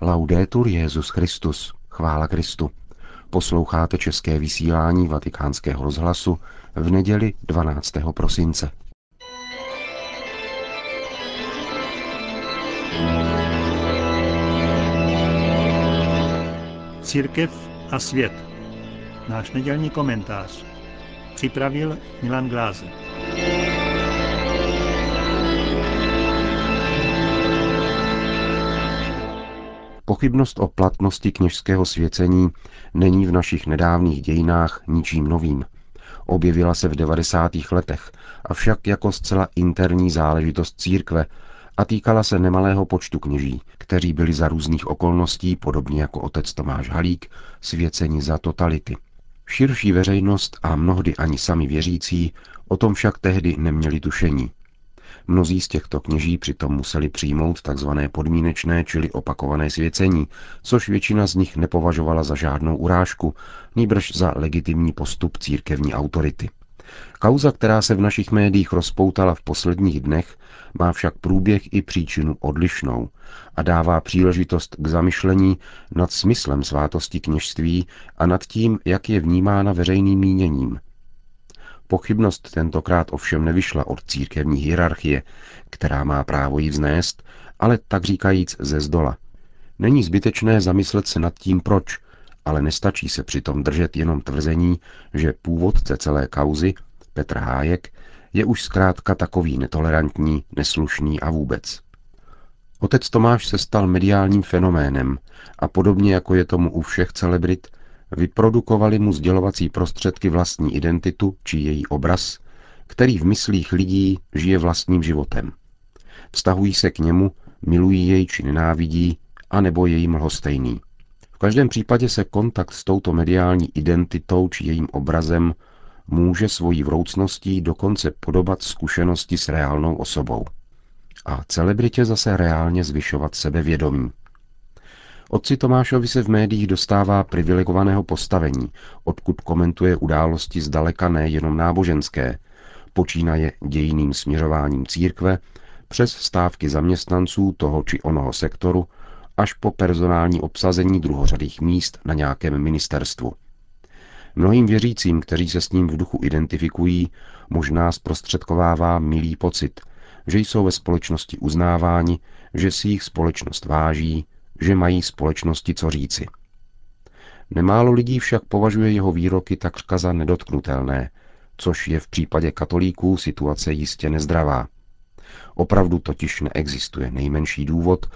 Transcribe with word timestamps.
Laudetur 0.00 0.68
Jezus 0.68 1.08
Christus, 1.08 1.74
chvála 1.90 2.28
Kristu. 2.28 2.70
Posloucháte 3.30 3.98
české 3.98 4.38
vysílání 4.38 5.08
Vatikánského 5.08 5.84
rozhlasu 5.84 6.38
v 6.74 6.90
neděli 6.90 7.34
12. 7.42 7.92
prosince. 8.14 8.70
Církev 17.02 17.68
a 17.90 17.98
svět. 17.98 18.32
Náš 19.28 19.50
nedělní 19.50 19.90
komentář. 19.90 20.64
Připravil 21.34 21.98
Milan 22.22 22.48
Glázer. 22.48 23.07
Pochybnost 30.18 30.58
o 30.58 30.68
platnosti 30.68 31.32
kněžského 31.32 31.84
svěcení 31.84 32.48
není 32.94 33.26
v 33.26 33.32
našich 33.32 33.66
nedávných 33.66 34.22
dějinách 34.22 34.82
ničím 34.86 35.28
novým. 35.28 35.64
Objevila 36.26 36.74
se 36.74 36.88
v 36.88 36.94
90. 36.94 37.52
letech, 37.72 38.10
avšak 38.44 38.86
jako 38.86 39.12
zcela 39.12 39.48
interní 39.56 40.10
záležitost 40.10 40.80
církve 40.80 41.26
a 41.76 41.84
týkala 41.84 42.22
se 42.22 42.38
nemalého 42.38 42.86
počtu 42.86 43.18
kněží, 43.18 43.60
kteří 43.78 44.12
byli 44.12 44.32
za 44.32 44.48
různých 44.48 44.86
okolností, 44.86 45.56
podobně 45.56 46.02
jako 46.02 46.20
otec 46.20 46.54
Tomáš 46.54 46.90
Halík, 46.90 47.26
svěceni 47.60 48.22
za 48.22 48.38
totality. 48.38 48.96
Širší 49.46 49.92
veřejnost 49.92 50.58
a 50.62 50.76
mnohdy 50.76 51.16
ani 51.16 51.38
sami 51.38 51.66
věřící 51.66 52.32
o 52.68 52.76
tom 52.76 52.94
však 52.94 53.18
tehdy 53.18 53.56
neměli 53.58 54.00
tušení. 54.00 54.50
Mnozí 55.30 55.60
z 55.60 55.68
těchto 55.68 56.00
kněží 56.00 56.38
přitom 56.38 56.72
museli 56.72 57.08
přijmout 57.08 57.62
tzv. 57.62 57.88
podmínečné, 58.12 58.84
čili 58.84 59.10
opakované 59.10 59.70
svěcení, 59.70 60.28
což 60.62 60.88
většina 60.88 61.26
z 61.26 61.34
nich 61.34 61.56
nepovažovala 61.56 62.22
za 62.22 62.34
žádnou 62.34 62.76
urážku, 62.76 63.34
nýbrž 63.76 64.16
za 64.16 64.32
legitimní 64.36 64.92
postup 64.92 65.36
církevní 65.36 65.94
autority. 65.94 66.50
Kauza, 67.18 67.52
která 67.52 67.82
se 67.82 67.94
v 67.94 68.00
našich 68.00 68.30
médiích 68.32 68.72
rozpoutala 68.72 69.34
v 69.34 69.42
posledních 69.42 70.00
dnech, 70.00 70.38
má 70.80 70.92
však 70.92 71.18
průběh 71.18 71.72
i 71.72 71.82
příčinu 71.82 72.36
odlišnou 72.40 73.08
a 73.56 73.62
dává 73.62 74.00
příležitost 74.00 74.76
k 74.78 74.86
zamyšlení 74.86 75.58
nad 75.94 76.12
smyslem 76.12 76.62
svátosti 76.62 77.20
kněžství 77.20 77.86
a 78.18 78.26
nad 78.26 78.44
tím, 78.44 78.78
jak 78.84 79.08
je 79.08 79.20
vnímána 79.20 79.72
veřejným 79.72 80.18
míněním. 80.18 80.80
Pochybnost 81.88 82.50
tentokrát 82.50 83.12
ovšem 83.12 83.44
nevyšla 83.44 83.86
od 83.86 84.04
církevní 84.04 84.60
hierarchie, 84.60 85.22
která 85.70 86.04
má 86.04 86.24
právo 86.24 86.58
ji 86.58 86.70
vznést, 86.70 87.22
ale 87.58 87.78
tak 87.88 88.04
říkajíc 88.04 88.56
ze 88.58 88.80
zdola. 88.80 89.16
Není 89.78 90.02
zbytečné 90.02 90.60
zamyslet 90.60 91.06
se 91.06 91.20
nad 91.20 91.34
tím, 91.38 91.60
proč, 91.60 91.98
ale 92.44 92.62
nestačí 92.62 93.08
se 93.08 93.22
přitom 93.22 93.62
držet 93.62 93.96
jenom 93.96 94.20
tvrzení, 94.20 94.80
že 95.14 95.32
původce 95.42 95.96
celé 95.96 96.26
kauzy, 96.26 96.74
Petr 97.14 97.38
Hájek, 97.38 97.92
je 98.32 98.44
už 98.44 98.62
zkrátka 98.62 99.14
takový 99.14 99.58
netolerantní, 99.58 100.44
neslušný 100.56 101.20
a 101.20 101.30
vůbec. 101.30 101.80
Otec 102.80 103.10
Tomáš 103.10 103.46
se 103.46 103.58
stal 103.58 103.86
mediálním 103.86 104.42
fenoménem 104.42 105.18
a 105.58 105.68
podobně 105.68 106.14
jako 106.14 106.34
je 106.34 106.44
tomu 106.44 106.70
u 106.70 106.82
všech 106.82 107.12
celebrit, 107.12 107.66
vyprodukovali 108.16 108.98
mu 108.98 109.12
sdělovací 109.12 109.68
prostředky 109.68 110.28
vlastní 110.28 110.76
identitu 110.76 111.36
či 111.44 111.58
její 111.58 111.86
obraz, 111.86 112.38
který 112.86 113.18
v 113.18 113.24
myslích 113.24 113.72
lidí 113.72 114.18
žije 114.34 114.58
vlastním 114.58 115.02
životem. 115.02 115.52
Vztahují 116.32 116.74
se 116.74 116.90
k 116.90 116.98
němu, 116.98 117.32
milují 117.66 118.08
jej 118.08 118.26
či 118.26 118.42
nenávidí, 118.42 119.18
anebo 119.50 119.86
je 119.86 119.96
jim 119.96 120.14
lhostejný. 120.14 120.80
V 121.32 121.38
každém 121.38 121.68
případě 121.68 122.08
se 122.08 122.24
kontakt 122.24 122.72
s 122.72 122.84
touto 122.84 123.12
mediální 123.12 123.68
identitou 123.74 124.48
či 124.48 124.66
jejím 124.66 124.88
obrazem 124.92 125.54
může 126.06 126.48
svojí 126.48 126.82
vroucností 126.82 127.60
dokonce 127.60 128.10
podobat 128.20 128.62
zkušenosti 128.62 129.38
s 129.38 129.48
reálnou 129.48 129.96
osobou. 129.96 130.44
A 131.26 131.44
celebritě 131.48 132.04
zase 132.04 132.36
reálně 132.36 132.84
zvyšovat 132.84 133.34
sebevědomí. 133.34 134.10
Otci 135.30 135.56
Tomášovi 135.56 136.08
se 136.08 136.22
v 136.22 136.28
médiích 136.28 136.66
dostává 136.66 137.24
privilegovaného 137.24 138.02
postavení, 138.02 138.72
odkud 139.04 139.40
komentuje 139.40 139.96
události 139.96 140.60
zdaleka 140.60 141.08
nejenom 141.08 141.56
náboženské, 141.56 142.38
počínaje 142.92 143.52
dějiným 143.68 144.14
směřováním 144.14 144.86
církve, 144.86 145.38
přes 145.88 146.12
stávky 146.12 146.68
zaměstnanců 146.68 147.54
toho 147.56 147.82
či 147.82 148.02
onoho 148.02 148.32
sektoru, 148.32 148.88
až 149.36 149.52
po 149.52 149.70
personální 149.70 150.40
obsazení 150.40 151.00
druhořadých 151.00 151.60
míst 151.60 151.98
na 152.04 152.14
nějakém 152.14 152.58
ministerstvu. 152.58 153.32
Mnohým 154.36 154.66
věřícím, 154.66 155.20
kteří 155.20 155.48
se 155.48 155.60
s 155.60 155.72
ním 155.72 155.88
v 155.88 155.96
duchu 155.96 156.20
identifikují, 156.22 157.10
možná 157.50 157.92
zprostředkovává 157.92 158.98
milý 158.98 159.36
pocit, 159.36 159.80
že 160.26 160.38
jsou 160.38 160.64
ve 160.64 160.72
společnosti 160.72 161.38
uznáváni, 161.38 162.18
že 162.54 162.70
si 162.70 162.88
jich 162.88 163.02
společnost 163.02 163.64
váží, 163.64 164.26
že 164.60 164.74
mají 164.74 165.02
společnosti 165.02 165.74
co 165.74 165.90
říci. 165.90 166.26
Nemálo 167.50 167.92
lidí 167.92 168.18
však 168.18 168.44
považuje 168.44 168.92
jeho 168.92 169.12
výroky 169.12 169.56
takřka 169.56 169.98
za 169.98 170.12
nedotknutelné, 170.12 171.10
což 171.56 171.88
je 171.88 172.00
v 172.00 172.08
případě 172.08 172.52
katolíků 172.52 173.16
situace 173.16 173.72
jistě 173.72 174.10
nezdravá. 174.10 174.66
Opravdu 175.54 175.98
totiž 175.98 176.40
neexistuje 176.40 177.10
nejmenší 177.10 177.64
důvod, 177.64 178.06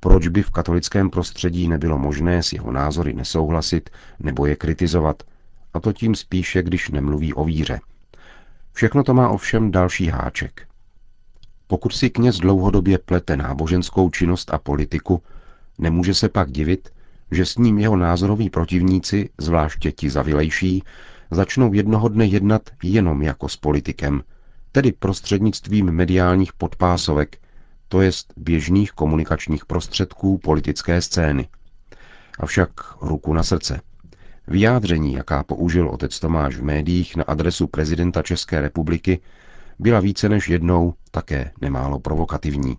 proč 0.00 0.28
by 0.28 0.42
v 0.42 0.50
katolickém 0.50 1.10
prostředí 1.10 1.68
nebylo 1.68 1.98
možné 1.98 2.42
s 2.42 2.52
jeho 2.52 2.72
názory 2.72 3.12
nesouhlasit 3.12 3.90
nebo 4.18 4.46
je 4.46 4.56
kritizovat, 4.56 5.22
a 5.74 5.80
to 5.80 5.92
tím 5.92 6.14
spíše, 6.14 6.62
když 6.62 6.88
nemluví 6.88 7.34
o 7.34 7.44
víře. 7.44 7.80
Všechno 8.72 9.04
to 9.04 9.14
má 9.14 9.28
ovšem 9.28 9.70
další 9.70 10.06
háček. 10.06 10.66
Pokud 11.66 11.92
si 11.92 12.10
kněz 12.10 12.38
dlouhodobě 12.38 12.98
plete 12.98 13.36
náboženskou 13.36 14.10
činnost 14.10 14.54
a 14.54 14.58
politiku, 14.58 15.22
nemůže 15.80 16.14
se 16.14 16.28
pak 16.28 16.50
divit, 16.50 16.88
že 17.30 17.46
s 17.46 17.56
ním 17.56 17.78
jeho 17.78 17.96
názoroví 17.96 18.50
protivníci, 18.50 19.30
zvláště 19.38 19.92
ti 19.92 20.10
zavilejší, 20.10 20.82
začnou 21.30 21.72
jednoho 21.72 22.08
dne 22.08 22.26
jednat 22.26 22.70
jenom 22.82 23.22
jako 23.22 23.48
s 23.48 23.56
politikem, 23.56 24.22
tedy 24.72 24.92
prostřednictvím 24.92 25.90
mediálních 25.90 26.52
podpásovek, 26.52 27.36
to 27.88 28.00
jest 28.00 28.32
běžných 28.36 28.92
komunikačních 28.92 29.66
prostředků 29.66 30.38
politické 30.38 31.02
scény. 31.02 31.48
Avšak 32.40 32.70
ruku 33.02 33.32
na 33.32 33.42
srdce. 33.42 33.80
Vyjádření, 34.46 35.12
jaká 35.12 35.44
použil 35.44 35.88
otec 35.88 36.20
Tomáš 36.20 36.56
v 36.56 36.62
médiích 36.62 37.16
na 37.16 37.24
adresu 37.24 37.66
prezidenta 37.66 38.22
České 38.22 38.60
republiky, 38.60 39.20
byla 39.78 40.00
více 40.00 40.28
než 40.28 40.48
jednou 40.48 40.94
také 41.10 41.50
nemálo 41.60 42.00
provokativní. 42.00 42.76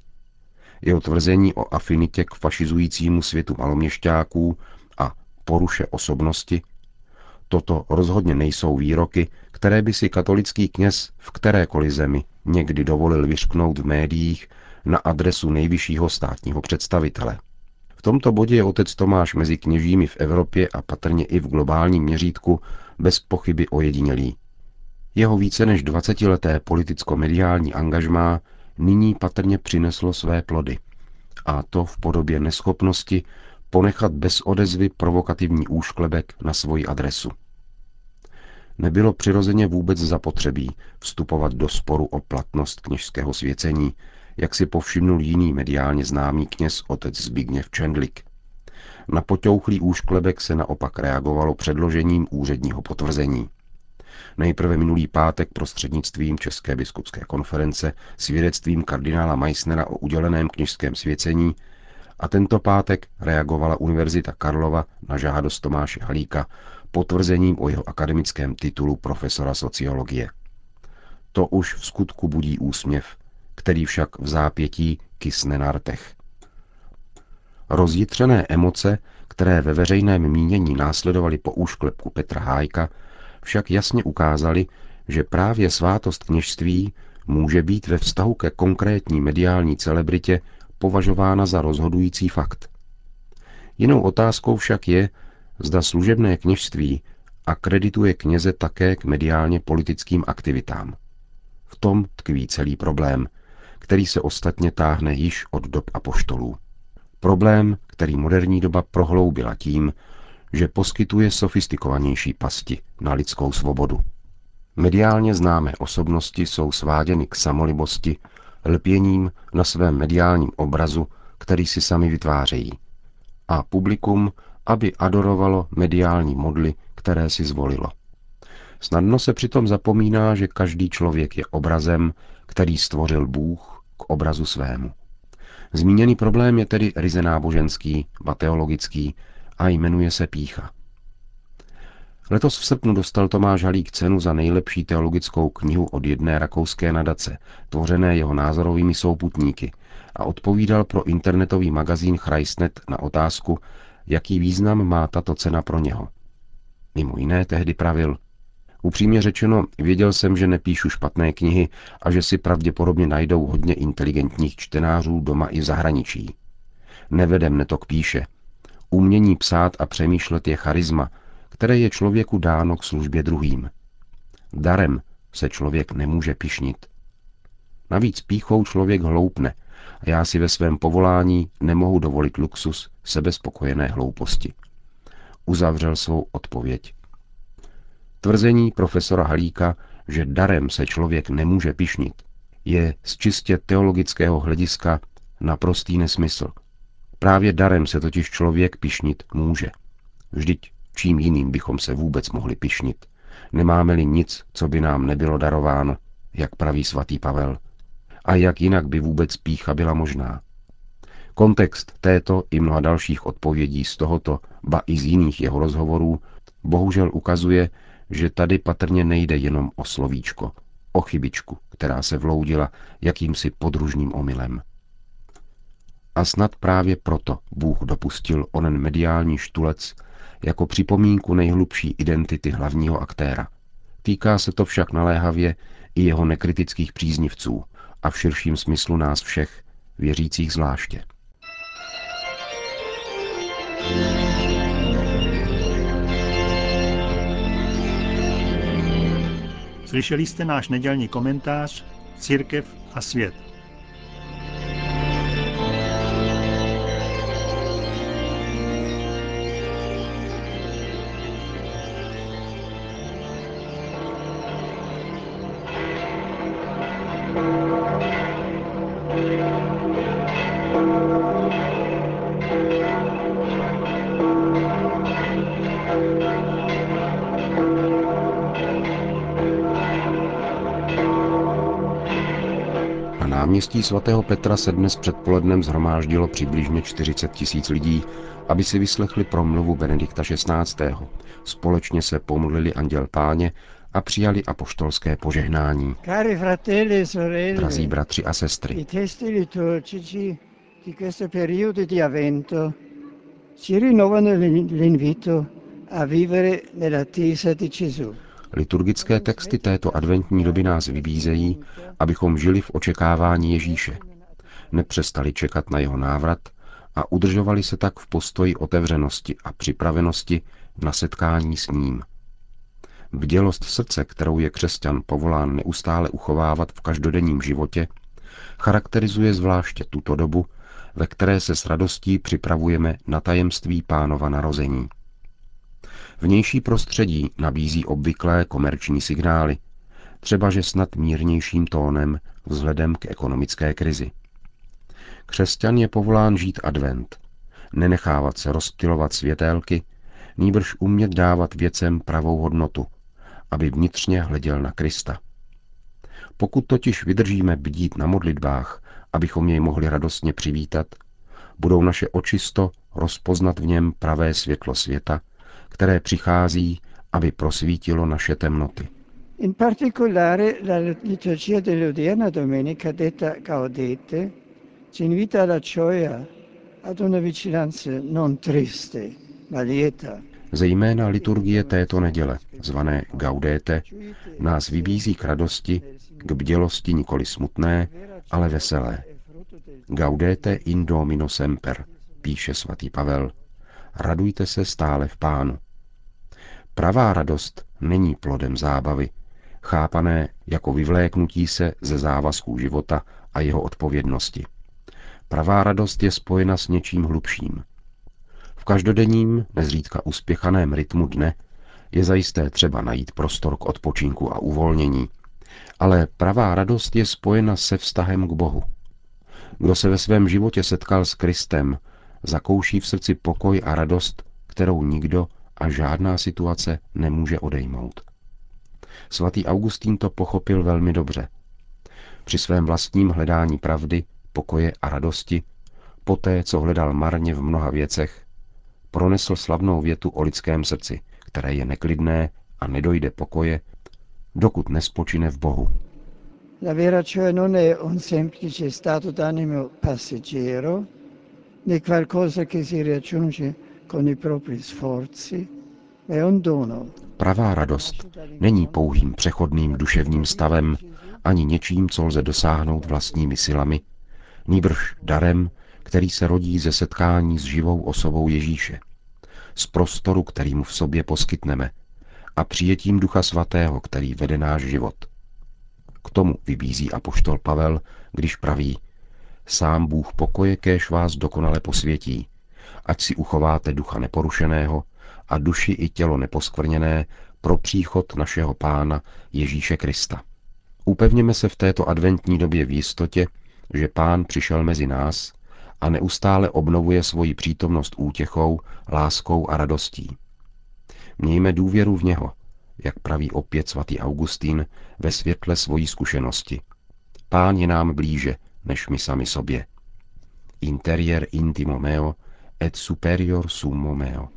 Jeho 0.82 1.02
tvrzení 1.02 1.54
o 1.54 1.74
afinitě 1.74 2.24
k 2.24 2.36
fašizujícímu 2.36 3.22
světu 3.22 3.56
maloměšťáků 3.58 4.58
a 4.98 5.14
poruše 5.46 5.86
osobnosti, 5.90 6.62
toto 7.48 7.86
rozhodně 7.90 8.36
nejsou 8.36 8.78
výroky, 8.78 9.28
které 9.52 9.82
by 9.82 9.94
si 9.94 10.10
katolický 10.10 10.70
kněz 10.70 11.10
v 11.18 11.32
kterékoliv 11.32 11.92
zemi 11.92 12.24
někdy 12.46 12.84
dovolil 12.84 13.28
vyřknout 13.28 13.80
v 13.80 13.86
médiích 13.86 14.48
na 14.86 14.98
adresu 14.98 15.52
nejvyššího 15.52 16.10
státního 16.10 16.62
představitele. 16.62 17.38
V 17.96 18.02
tomto 18.02 18.32
bodě 18.32 18.56
je 18.56 18.64
otec 18.64 18.96
Tomáš 18.96 19.34
mezi 19.34 19.58
kněžími 19.58 20.08
v 20.08 20.18
Evropě 20.18 20.70
a 20.74 20.82
patrně 20.82 21.26
i 21.26 21.40
v 21.40 21.48
globálním 21.48 22.04
měřítku 22.04 22.60
bez 23.00 23.20
pochyby 23.20 23.68
ojedinělý. 23.68 24.36
Jeho 25.16 25.38
více 25.38 25.66
než 25.66 25.84
20-leté 25.84 26.60
politicko-mediální 26.60 27.74
angažmá 27.74 28.40
nyní 28.82 29.16
patrně 29.16 29.58
přineslo 29.58 30.14
své 30.14 30.42
plody. 30.42 30.78
A 31.46 31.64
to 31.64 31.86
v 31.86 31.98
podobě 31.98 32.40
neschopnosti 32.40 33.24
ponechat 33.70 34.12
bez 34.12 34.42
odezvy 34.42 34.90
provokativní 34.98 35.68
úšklebek 35.68 36.34
na 36.44 36.54
svoji 36.54 36.86
adresu. 36.86 37.30
Nebylo 38.78 39.14
přirozeně 39.14 39.68
vůbec 39.68 39.98
zapotřebí 39.98 40.76
vstupovat 41.00 41.54
do 41.54 41.70
sporu 41.70 42.06
o 42.06 42.20
platnost 42.20 42.80
kněžského 42.82 43.34
svěcení, 43.34 43.94
jak 44.38 44.56
si 44.56 44.66
povšimnul 44.66 45.22
jiný 45.22 45.54
mediálně 45.54 46.06
známý 46.06 46.48
kněz 46.48 46.84
otec 46.88 47.22
Zbigněv 47.22 47.70
Čendlik. 47.70 48.24
Na 49.08 49.22
poťouchlý 49.22 49.80
úšklebek 49.82 50.42
se 50.42 50.56
naopak 50.56 51.00
reagovalo 51.00 51.56
předložením 51.56 52.28
úředního 52.30 52.82
potvrzení. 52.82 53.50
Nejprve 54.38 54.78
minulý 54.78 55.08
pátek 55.08 55.50
prostřednictvím 55.54 56.40
České 56.40 56.76
biskupské 56.76 57.22
konference 57.28 57.94
svědectvím 58.18 58.84
kardinála 58.84 59.36
Meissnera 59.36 59.88
o 59.88 59.98
uděleném 59.98 60.48
kněžském 60.48 60.96
svěcení 60.96 61.56
a 62.20 62.28
tento 62.28 62.60
pátek 62.60 63.08
reagovala 63.20 63.80
Univerzita 63.80 64.32
Karlova 64.38 64.86
na 65.10 65.18
žádost 65.18 65.60
Tomáše 65.60 66.00
Halíka 66.04 66.48
potvrzením 66.92 67.56
o 67.60 67.70
jeho 67.70 67.90
akademickém 67.90 68.56
titulu 68.56 68.96
profesora 68.96 69.54
sociologie. 69.54 70.30
To 71.32 71.48
už 71.48 71.76
v 71.76 71.86
skutku 71.86 72.28
budí 72.28 72.60
úsměv, 72.60 73.06
který 73.56 73.86
však 73.86 74.20
v 74.20 74.28
zápětí 74.28 75.00
kysne 75.18 75.58
na 75.58 75.72
rtech. 75.72 76.14
Rozjitřené 77.70 78.46
emoce, 78.50 78.98
které 79.28 79.62
ve 79.62 79.74
veřejném 79.74 80.32
mínění 80.32 80.76
následovaly 80.76 81.38
po 81.38 81.52
úšklepku 81.52 82.10
Petra 82.10 82.42
Hájka, 82.42 82.90
však 83.46 83.72
jasně 83.72 84.04
ukázaly, 84.04 84.66
že 85.08 85.24
právě 85.24 85.70
svátost 85.70 86.24
kněžství 86.24 86.94
může 87.28 87.64
být 87.64 87.88
ve 87.88 87.98
vztahu 87.98 88.34
ke 88.34 88.50
konkrétní 88.50 89.22
mediální 89.22 89.78
celebritě 89.78 90.42
považována 90.78 91.46
za 91.46 91.62
rozhodující 91.62 92.30
fakt. 92.30 92.70
Jinou 93.78 94.02
otázkou 94.02 94.56
však 94.56 94.88
je, 94.88 95.10
zda 95.60 95.82
služebné 95.82 96.38
kněžství 96.38 97.02
akredituje 97.46 98.14
kněze 98.14 98.54
také 98.54 98.96
k 98.96 99.06
mediálně 99.06 99.60
politickým 99.60 100.24
aktivitám. 100.28 100.96
V 101.66 101.76
tom 101.76 102.06
tkví 102.16 102.48
celý 102.48 102.76
problém, 102.76 103.28
který 103.80 104.06
se 104.06 104.22
ostatně 104.22 104.72
táhne 104.72 105.14
již 105.14 105.46
od 105.52 105.68
dob 105.68 105.92
apoštolů. 105.94 106.56
Problém, 107.20 107.78
který 107.88 108.18
moderní 108.18 108.62
doba 108.62 108.82
prohloubila 108.82 109.56
tím, 109.56 109.94
že 110.54 110.68
poskytuje 110.68 111.32
sofistikovanější 111.32 112.34
pasti 112.34 112.82
na 113.02 113.14
lidskou 113.14 113.52
svobodu. 113.52 114.00
Mediálně 114.76 115.36
známé 115.36 115.74
osobnosti 115.80 116.46
jsou 116.46 116.72
sváděny 116.72 117.28
k 117.28 117.36
samolibosti, 117.36 118.18
lpěním 118.66 119.32
na 119.54 119.64
svém 119.64 119.98
mediálním 119.98 120.52
obrazu, 120.56 121.08
který 121.38 121.66
si 121.66 121.82
sami 121.82 122.10
vytvářejí. 122.10 122.72
A 123.48 123.64
publikum, 123.64 124.32
aby 124.66 124.96
adorovalo 124.96 125.68
mediální 125.76 126.36
modly, 126.36 126.74
které 126.96 127.30
si 127.30 127.46
zvolilo. 127.46 127.88
Snadno 128.80 129.20
se 129.20 129.34
přitom 129.34 129.68
zapomíná, 129.68 130.36
že 130.36 130.48
každý 130.48 130.90
člověk 130.90 131.38
je 131.38 131.46
obrazem, 131.46 132.14
který 132.46 132.78
stvořil 132.78 133.28
Bůh 133.28 133.84
k 133.98 134.04
obrazu 134.04 134.46
svému. 134.46 134.92
Zmíněný 135.74 136.16
problém 136.16 136.60
je 136.60 136.66
tedy 136.66 136.94
ryze 136.96 137.22
náboženský, 137.22 138.06
a 139.62 139.70
jmenuje 139.70 140.12
se 140.12 140.28
pícha. 140.28 140.72
Letos 142.32 142.60
v 142.60 142.66
srpnu 142.66 142.94
dostal 142.94 143.28
Tomáš 143.28 143.64
Halík 143.64 143.92
cenu 143.92 144.20
za 144.20 144.34
nejlepší 144.34 144.86
teologickou 144.86 145.50
knihu 145.50 145.86
od 145.86 146.06
jedné 146.06 146.40
rakouské 146.40 146.94
nadace, 146.94 147.38
tvořené 147.70 148.18
jeho 148.18 148.34
názorovými 148.34 148.94
souputníky, 148.94 149.72
a 150.16 150.24
odpovídal 150.24 150.84
pro 150.84 151.04
internetový 151.04 151.72
magazín 151.72 152.18
Christnet 152.18 152.82
na 152.90 153.00
otázku, 153.00 153.60
jaký 154.08 154.40
význam 154.40 154.84
má 154.84 155.08
tato 155.08 155.36
cena 155.36 155.62
pro 155.62 155.80
něho. 155.80 156.08
Mimo 156.96 157.18
jiné 157.18 157.46
tehdy 157.46 157.74
pravil, 157.74 158.18
Upřímně 158.84 159.22
řečeno, 159.22 159.66
věděl 159.80 160.14
jsem, 160.14 160.38
že 160.38 160.48
nepíšu 160.48 160.90
špatné 160.90 161.34
knihy 161.34 161.70
a 162.02 162.12
že 162.12 162.22
si 162.22 162.38
pravděpodobně 162.38 163.08
najdou 163.08 163.46
hodně 163.46 163.74
inteligentních 163.74 164.56
čtenářů 164.56 165.20
doma 165.20 165.48
i 165.48 165.60
v 165.60 165.64
zahraničí. 165.64 166.36
Nevede 167.12 167.50
mne 167.50 167.66
to 167.66 167.78
k 167.78 167.86
píše. 167.86 168.26
Umění 168.94 169.36
psát 169.36 169.78
a 169.80 169.86
přemýšlet 169.86 170.48
je 170.48 170.56
charisma, 170.56 171.10
které 171.50 171.78
je 171.78 171.90
člověku 171.90 172.38
dáno 172.38 172.78
k 172.78 172.84
službě 172.84 173.24
druhým. 173.24 173.70
Darem 174.54 175.02
se 175.34 175.50
člověk 175.50 175.92
nemůže 175.92 176.36
pišnit. 176.36 176.86
Navíc 177.90 178.22
píchou 178.22 178.64
člověk 178.64 179.02
hloupne 179.02 179.54
a 180.00 180.10
já 180.10 180.26
si 180.26 180.40
ve 180.40 180.50
svém 180.50 180.78
povolání 180.78 181.50
nemohu 181.62 182.00
dovolit 182.00 182.38
luxus 182.38 182.90
sebespokojené 183.04 183.88
hlouposti. 183.88 184.54
Uzavřel 185.46 185.96
svou 185.96 186.28
odpověď. 186.32 186.94
Tvrzení 188.22 188.72
profesora 188.72 189.24
Halíka, 189.24 189.76
že 190.08 190.26
darem 190.26 190.70
se 190.70 190.86
člověk 190.86 191.30
nemůže 191.30 191.74
pišnit, 191.74 192.14
je 192.66 192.96
z 193.04 193.18
čistě 193.18 193.58
teologického 193.58 194.40
hlediska 194.40 195.00
naprostý 195.40 195.98
nesmysl. 195.98 196.48
Právě 197.24 197.54
darem 197.54 197.88
se 197.88 198.00
totiž 198.00 198.30
člověk 198.30 198.78
pišnit 198.78 199.24
může. 199.34 199.72
Vždyť 200.32 200.60
čím 200.96 201.20
jiným 201.20 201.52
bychom 201.52 201.80
se 201.80 201.94
vůbec 201.94 202.30
mohli 202.30 202.56
pišnit. 202.56 203.06
Nemáme-li 203.52 204.06
nic, 204.06 204.44
co 204.54 204.68
by 204.68 204.82
nám 204.82 205.06
nebylo 205.06 205.38
darováno, 205.38 205.98
jak 206.34 206.56
praví 206.56 206.84
svatý 206.84 207.20
Pavel. 207.20 207.58
A 208.26 208.36
jak 208.36 208.62
jinak 208.62 208.88
by 208.88 209.00
vůbec 209.00 209.38
pícha 209.38 209.74
byla 209.74 209.94
možná? 209.94 210.42
Kontext 211.34 211.94
této 212.02 212.44
i 212.52 212.60
mnoha 212.60 212.80
dalších 212.80 213.26
odpovědí 213.26 213.86
z 213.86 213.98
tohoto, 213.98 214.40
ba 214.64 214.82
i 214.88 214.98
z 214.98 215.06
jiných 215.06 215.42
jeho 215.42 215.60
rozhovorů, 215.60 216.22
bohužel 216.64 217.12
ukazuje, 217.14 217.70
že 218.10 218.30
tady 218.30 218.60
patrně 218.60 219.04
nejde 219.04 219.38
jenom 219.38 219.72
o 219.76 219.86
slovíčko, 219.86 220.52
o 220.92 221.02
chybičku, 221.02 221.58
která 221.70 222.02
se 222.02 222.18
vloudila 222.18 222.72
jakýmsi 223.02 223.52
podružným 223.52 224.14
omylem. 224.14 224.62
A 226.16 226.26
snad 226.26 226.56
právě 226.56 226.96
proto 226.96 227.40
Bůh 227.52 227.78
dopustil 227.82 228.46
onen 228.52 228.78
mediální 228.78 229.38
štulec 229.38 229.96
jako 230.46 230.68
připomínku 230.68 231.34
nejhlubší 231.34 231.96
identity 231.98 232.50
hlavního 232.50 233.02
aktéra. 233.02 233.48
Týká 234.02 234.40
se 234.40 234.52
to 234.52 234.66
však 234.66 234.92
naléhavě 234.94 235.56
i 235.96 236.04
jeho 236.04 236.26
nekritických 236.26 236.94
příznivců 236.94 237.64
a 238.04 238.10
v 238.10 238.20
širším 238.20 238.58
smyslu 238.58 238.98
nás 238.98 239.22
všech, 239.22 239.64
věřících 239.98 240.54
zvláště. 240.54 241.04
Slyšeli 249.86 250.26
jste 250.26 250.46
náš 250.46 250.70
nedělní 250.70 251.08
komentář 251.08 251.86
Církev 252.20 252.76
a 252.94 253.02
svět. 253.02 253.51
Náměstí 283.62 283.84
svatého 283.84 284.24
Petra 284.24 284.58
se 284.58 284.72
dnes 284.72 284.96
předpolednem 284.96 285.64
zhromáždilo 285.64 286.28
přibližně 286.28 286.82
40 286.82 287.32
tisíc 287.32 287.70
lidí, 287.70 288.04
aby 288.50 288.64
si 288.64 288.80
vyslechli 288.80 289.24
promluvu 289.24 289.76
Benedikta 289.76 290.24
XVI. 290.24 290.96
Společně 291.44 292.02
se 292.02 292.20
pomodlili 292.20 292.74
anděl 292.74 293.08
páně 293.12 293.52
a 293.94 294.02
přijali 294.02 294.44
apoštolské 294.46 295.18
požehnání. 295.18 295.96
Cari 296.06 296.38
fratelli 296.38 297.02
e 297.02 297.06
sorelle, 297.06 297.54
Drazí 297.60 297.88
bratři 297.88 298.24
a 298.26 298.34
sestry, 298.34 298.74
i 298.76 298.86
testi 298.86 299.26
liturgici 299.30 300.38
di 300.86 300.94
questo 300.94 301.30
periodo 301.30 301.86
di 301.86 302.02
avvento 302.02 302.74
ci 303.56 303.80
rinnovano 303.80 304.34
l'invito 304.72 305.46
a 305.90 306.06
vivere 306.06 306.62
nell'attesa 306.74 307.54
di 307.54 307.68
Gesù. 307.70 308.16
Liturgické 308.54 309.20
texty 309.20 309.58
této 309.58 309.96
adventní 309.96 310.44
doby 310.44 310.64
nás 310.64 310.88
vybízejí, 310.88 311.60
abychom 312.00 312.38
žili 312.38 312.62
v 312.62 312.72
očekávání 312.74 313.54
Ježíše. 313.54 313.98
Nepřestali 314.72 315.34
čekat 315.34 315.70
na 315.70 315.80
jeho 315.80 315.98
návrat 315.98 316.40
a 316.96 317.12
udržovali 317.12 317.64
se 317.64 317.78
tak 317.78 318.00
v 318.00 318.08
postoji 318.08 318.56
otevřenosti 318.56 319.36
a 319.44 319.54
připravenosti 319.54 320.42
na 320.82 320.92
setkání 320.92 321.58
s 321.58 321.68
ním. 321.68 322.02
Bdělost 323.14 323.64
srdce, 323.64 324.06
kterou 324.06 324.40
je 324.40 324.50
křesťan 324.50 325.02
povolán 325.06 325.56
neustále 325.56 326.10
uchovávat 326.10 326.72
v 326.72 326.82
každodenním 326.82 327.42
životě, 327.42 327.88
charakterizuje 328.60 329.34
zvláště 329.34 329.84
tuto 329.90 330.16
dobu, 330.16 330.46
ve 330.96 331.08
které 331.08 331.40
se 331.40 331.56
s 331.56 331.66
radostí 331.66 332.20
připravujeme 332.20 332.98
na 333.08 333.22
tajemství 333.22 333.82
pánova 333.82 334.30
narození. 334.30 334.88
Vnější 336.22 336.62
prostředí 336.62 337.32
nabízí 337.38 337.86
obvyklé 337.86 338.46
komerční 338.46 339.02
signály, 339.02 339.58
třeba 340.20 340.50
že 340.50 340.64
snad 340.64 340.96
mírnějším 340.96 341.68
tónem 341.68 342.20
vzhledem 342.46 342.96
k 342.96 343.06
ekonomické 343.06 343.74
krizi. 343.74 344.12
Křesťan 345.26 345.78
je 345.78 345.88
povolán 345.88 346.38
žít 346.38 346.60
advent, 346.64 347.20
nenechávat 347.74 348.38
se 348.38 348.52
rozptilovat 348.52 349.14
světélky, 349.14 349.84
nýbrž 350.38 350.76
umět 350.80 351.12
dávat 351.12 351.56
věcem 351.56 352.00
pravou 352.00 352.38
hodnotu, 352.38 352.86
aby 353.52 353.70
vnitřně 353.70 354.22
hleděl 354.22 354.62
na 354.62 354.72
Krista. 354.72 355.20
Pokud 356.38 356.66
totiž 356.68 357.06
vydržíme 357.06 357.56
bdít 357.56 357.98
na 357.98 358.08
modlitbách, 358.08 358.84
abychom 359.14 359.50
jej 359.50 359.60
mohli 359.60 359.90
radostně 359.90 360.34
přivítat, 360.34 360.88
budou 361.60 361.84
naše 361.84 362.08
očisto 362.10 362.72
rozpoznat 362.96 363.60
v 363.60 363.66
něm 363.66 363.92
pravé 364.00 364.34
světlo 364.34 364.76
světa, 364.76 365.22
které 365.72 366.00
přichází, 366.00 366.80
aby 367.12 367.32
prosvítilo 367.32 368.06
naše 368.06 368.36
temnoty. 368.36 368.88
In 369.38 369.54
particolare 369.54 370.54
la 370.68 370.78
liturgia 371.04 371.60
dell'odierna 371.60 372.30
domenica 372.30 372.92
detta 372.92 373.36
Gaudete 373.42 374.32
ci 374.92 375.04
invita 375.04 375.42
alla 375.42 375.60
gioia 375.60 376.28
ad 376.82 377.00
una 377.00 377.20
vicinanza 377.20 377.90
non 378.04 378.38
triste, 378.40 379.12
ma 379.48 379.62
lieta. 379.62 380.22
Zejména 380.52 381.08
liturgie 381.08 381.64
této 381.64 382.00
neděle, 382.00 382.38
zvané 382.62 383.06
Gaudete, 383.14 383.82
nás 384.40 384.70
vybízí 384.70 385.16
k 385.16 385.24
radosti, 385.24 385.82
k 386.18 386.32
bdělosti 386.32 386.94
nikoli 386.94 387.26
smutné, 387.26 387.88
ale 388.32 388.50
veselé. 388.50 389.04
Gaudete 389.88 390.54
in 390.54 390.86
domino 390.86 391.30
semper, 391.30 391.86
píše 392.22 392.54
svatý 392.54 392.90
Pavel. 392.90 393.32
Radujte 393.96 394.46
se 394.46 394.66
stále 394.66 395.08
v 395.08 395.18
pánu. 395.18 395.58
Pravá 396.76 397.14
radost 397.14 397.66
není 397.82 398.16
plodem 398.16 398.58
zábavy, 398.58 399.10
chápané 399.64 400.30
jako 400.48 400.74
vyvléknutí 400.74 401.48
se 401.48 401.74
ze 401.82 401.98
závazků 401.98 402.58
života 402.58 403.02
a 403.34 403.42
jeho 403.42 403.62
odpovědnosti. 403.62 404.46
Pravá 405.28 405.64
radost 405.64 406.04
je 406.04 406.12
spojena 406.12 406.58
s 406.58 406.68
něčím 406.68 407.04
hlubším. 407.04 407.64
V 408.56 408.66
každodenním, 408.66 409.46
nezřídka 409.54 410.06
uspěchaném 410.06 410.74
rytmu 410.74 411.08
dne 411.08 411.34
je 411.92 412.04
zajisté 412.04 412.50
třeba 412.50 412.82
najít 412.82 413.12
prostor 413.12 413.58
k 413.58 413.66
odpočinku 413.66 414.34
a 414.34 414.40
uvolnění, 414.40 415.10
ale 415.80 416.08
pravá 416.18 416.56
radost 416.56 416.96
je 416.96 417.06
spojena 417.06 417.56
se 417.56 417.78
vztahem 417.78 418.28
k 418.28 418.32
Bohu. 418.32 418.64
Kdo 419.58 419.76
se 419.76 419.90
ve 419.90 419.98
svém 419.98 420.30
životě 420.30 420.64
setkal 420.64 421.06
s 421.06 421.16
Kristem, 421.16 421.78
zakouší 422.24 422.80
v 422.80 422.88
srdci 422.88 423.16
pokoj 423.16 423.62
a 423.66 423.76
radost, 423.76 424.24
kterou 424.48 424.84
nikdo 424.84 425.28
a 425.58 425.70
žádná 425.70 426.18
situace 426.18 426.80
nemůže 426.96 427.40
odejmout. 427.40 428.02
Svatý 429.10 429.46
Augustín 429.46 429.98
to 429.98 430.10
pochopil 430.10 430.64
velmi 430.64 430.94
dobře. 430.94 431.28
Při 432.24 432.38
svém 432.38 432.66
vlastním 432.66 433.10
hledání 433.10 433.58
pravdy, 433.58 434.04
pokoje 434.34 434.74
a 434.82 434.90
radosti, 434.90 435.44
poté, 436.04 436.44
co 436.44 436.60
hledal 436.60 436.94
marně 436.94 437.34
v 437.34 437.42
mnoha 437.42 437.70
věcech, 437.70 438.22
pronesl 438.92 439.36
slavnou 439.36 439.82
větu 439.82 440.10
o 440.10 440.22
lidském 440.22 440.64
srdci, 440.64 441.02
které 441.20 441.54
je 441.54 441.66
neklidné 441.66 442.30
a 442.60 442.68
nedojde 442.68 443.12
pokoje, 443.12 443.62
dokud 444.36 444.70
nespočine 444.70 445.30
v 445.32 445.38
Bohu. 445.40 445.70
La 446.62 446.74
vera 446.74 447.02
cioè 447.04 447.34
non 447.34 447.56
è 447.56 447.76
un 447.82 448.00
semplice 448.00 448.70
stato 448.72 449.12
d'animo 449.12 449.70
passeggero, 449.80 450.86
né 451.66 451.80
qualcosa 451.80 452.46
che 452.46 452.64
si 452.64 452.82
raggiunge 452.84 453.56
con 453.88 454.08
i 454.08 454.16
propri 454.16 454.62
sforzi, 454.62 455.48
è 456.06 456.22
un 456.22 456.42
dono. 456.42 456.86
Pravá 457.18 457.54
radost 457.54 458.08
není 458.40 458.68
pouhým 458.68 459.14
přechodným 459.14 459.78
duševním 459.78 460.26
stavem, 460.26 460.78
ani 461.24 461.46
něčím, 461.46 461.90
co 461.90 462.06
lze 462.06 462.22
dosáhnout 462.22 462.86
vlastními 462.86 463.38
silami, 463.38 463.82
nýbrž 464.48 464.96
darem, 465.04 465.52
který 465.84 466.10
se 466.10 466.28
rodí 466.28 466.60
ze 466.60 466.72
setkání 466.72 467.40
s 467.40 467.44
živou 467.44 467.82
osobou 467.82 468.30
Ježíše, 468.30 468.80
z 469.56 469.68
prostoru, 469.68 470.24
který 470.24 470.56
mu 470.56 470.64
v 470.64 470.74
sobě 470.74 471.04
poskytneme, 471.04 471.72
a 472.36 472.44
přijetím 472.44 473.00
Ducha 473.00 473.24
Svatého, 473.24 473.82
který 473.82 474.14
vede 474.14 474.38
náš 474.38 474.62
život. 474.62 474.96
K 476.04 476.10
tomu 476.10 476.36
vybízí 476.48 476.92
apoštol 476.92 477.38
Pavel, 477.38 477.82
když 478.12 478.36
praví, 478.36 478.78
sám 479.52 479.88
Bůh 479.88 480.14
pokoje 480.16 480.56
kéž 480.56 480.90
vás 480.90 481.16
dokonale 481.16 481.60
posvětí, 481.60 482.28
ať 482.86 483.02
si 483.02 483.16
uchováte 483.16 483.74
ducha 483.74 484.00
neporušeného 484.00 484.84
a 485.30 485.38
duši 485.38 485.72
i 485.72 485.90
tělo 485.90 486.18
neposkvrněné 486.18 487.06
pro 487.42 487.58
příchod 487.58 488.16
našeho 488.16 488.54
Pána 488.54 489.02
Ježíše 489.34 489.78
Krista. 489.78 490.22
Upevněme 490.86 491.34
se 491.34 491.50
v 491.50 491.56
této 491.56 491.90
adventní 491.90 492.38
době 492.38 492.66
v 492.66 492.72
jistotě, 492.72 493.28
že 493.74 493.88
Pán 493.88 494.26
přišel 494.26 494.64
mezi 494.64 494.88
nás 494.88 495.34
a 495.82 495.90
neustále 495.90 496.50
obnovuje 496.50 497.04
svoji 497.04 497.34
přítomnost 497.34 497.96
útěchou, 497.98 498.60
láskou 498.92 499.50
a 499.50 499.58
radostí. 499.58 500.18
Mějme 501.18 501.54
důvěru 501.54 501.98
v 501.98 502.04
něho, 502.04 502.32
jak 502.84 503.00
praví 503.00 503.32
opět 503.32 503.70
svatý 503.70 504.00
Augustín 504.00 504.66
ve 505.00 505.12
světle 505.12 505.56
svojí 505.56 505.88
zkušenosti. 505.88 506.62
Pán 507.30 507.58
je 507.58 507.68
nám 507.68 507.94
blíže, 507.96 508.36
než 508.66 508.90
my 508.90 508.98
sami 508.98 509.26
sobě. 509.26 509.66
Interior 510.62 511.26
intimo 511.32 511.80
meo 511.80 512.16
et 512.64 512.76
superior 512.76 513.50
summo 513.50 513.96
meo. 513.96 514.30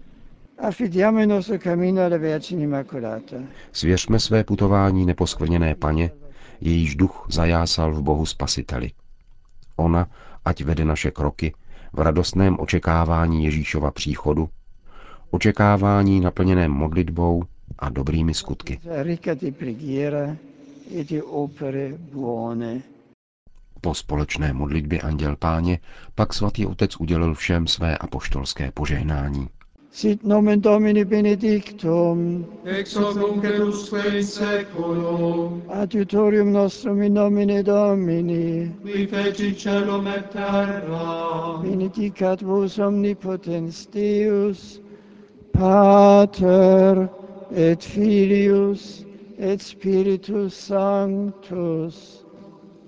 Affidiamo 0.59 1.21
il 1.21 1.29
nostro 1.29 1.59
cammino 1.59 2.03
alla 2.03 2.19
Vergine 2.19 2.63
Immacolata. 2.63 3.37
Svěřme 3.73 4.21
své 4.21 4.45
putování 4.45 5.07
neposkvrněné 5.07 5.75
paně, 5.75 6.11
jejíž 6.61 6.97
duch 6.97 7.27
zajásal 7.31 7.95
v 7.95 8.03
Bohu 8.03 8.27
Spasiteli. 8.27 8.91
Ona, 9.77 10.09
ať 10.45 10.65
vede 10.65 10.85
naše 10.85 11.11
kroky 11.11 11.55
v 11.93 12.01
radostném 12.01 12.57
očekávání 12.61 13.45
Ježíšova 13.45 13.91
příchodu, 13.91 14.49
očekávání 15.31 16.21
naplněném 16.21 16.71
modlitbou 16.73 17.43
a 17.79 17.89
dobrými 17.89 18.35
skutky. 18.35 18.81
Po 23.85 23.95
společné 23.95 24.53
modlitbě 24.53 25.01
Anděl 25.01 25.37
Páně 25.37 25.79
pak 26.15 26.35
svatý 26.35 26.67
otec 26.67 26.97
udělil 27.01 27.35
všem 27.35 27.67
své 27.67 27.99
apoštolské 27.99 28.71
požehnání. 28.71 29.49
Sit 29.91 30.25
nomen 30.25 30.61
Domini 30.61 31.05
benedictum, 31.05 32.47
ex 32.65 32.97
hoc 32.97 33.17
nunc 33.17 33.45
et 33.45 33.61
usque 33.61 34.19
in 34.19 34.25
seculum, 34.25 35.63
adiutorium 35.69 36.53
nostrum 36.53 37.03
in 37.03 37.15
nomine 37.15 37.63
Domini, 37.63 38.75
qui 38.83 39.07
feci 39.07 39.55
celum 39.55 40.07
et 40.07 40.31
terra, 40.33 41.59
benedicat 41.63 42.43
vos 42.43 42.79
omnipotens 42.79 43.87
Deus, 43.87 44.81
Pater 45.53 47.09
et 47.55 47.85
Filius 47.85 49.05
et 49.39 49.63
Spiritus 49.63 50.55
Sanctus. 50.55 52.24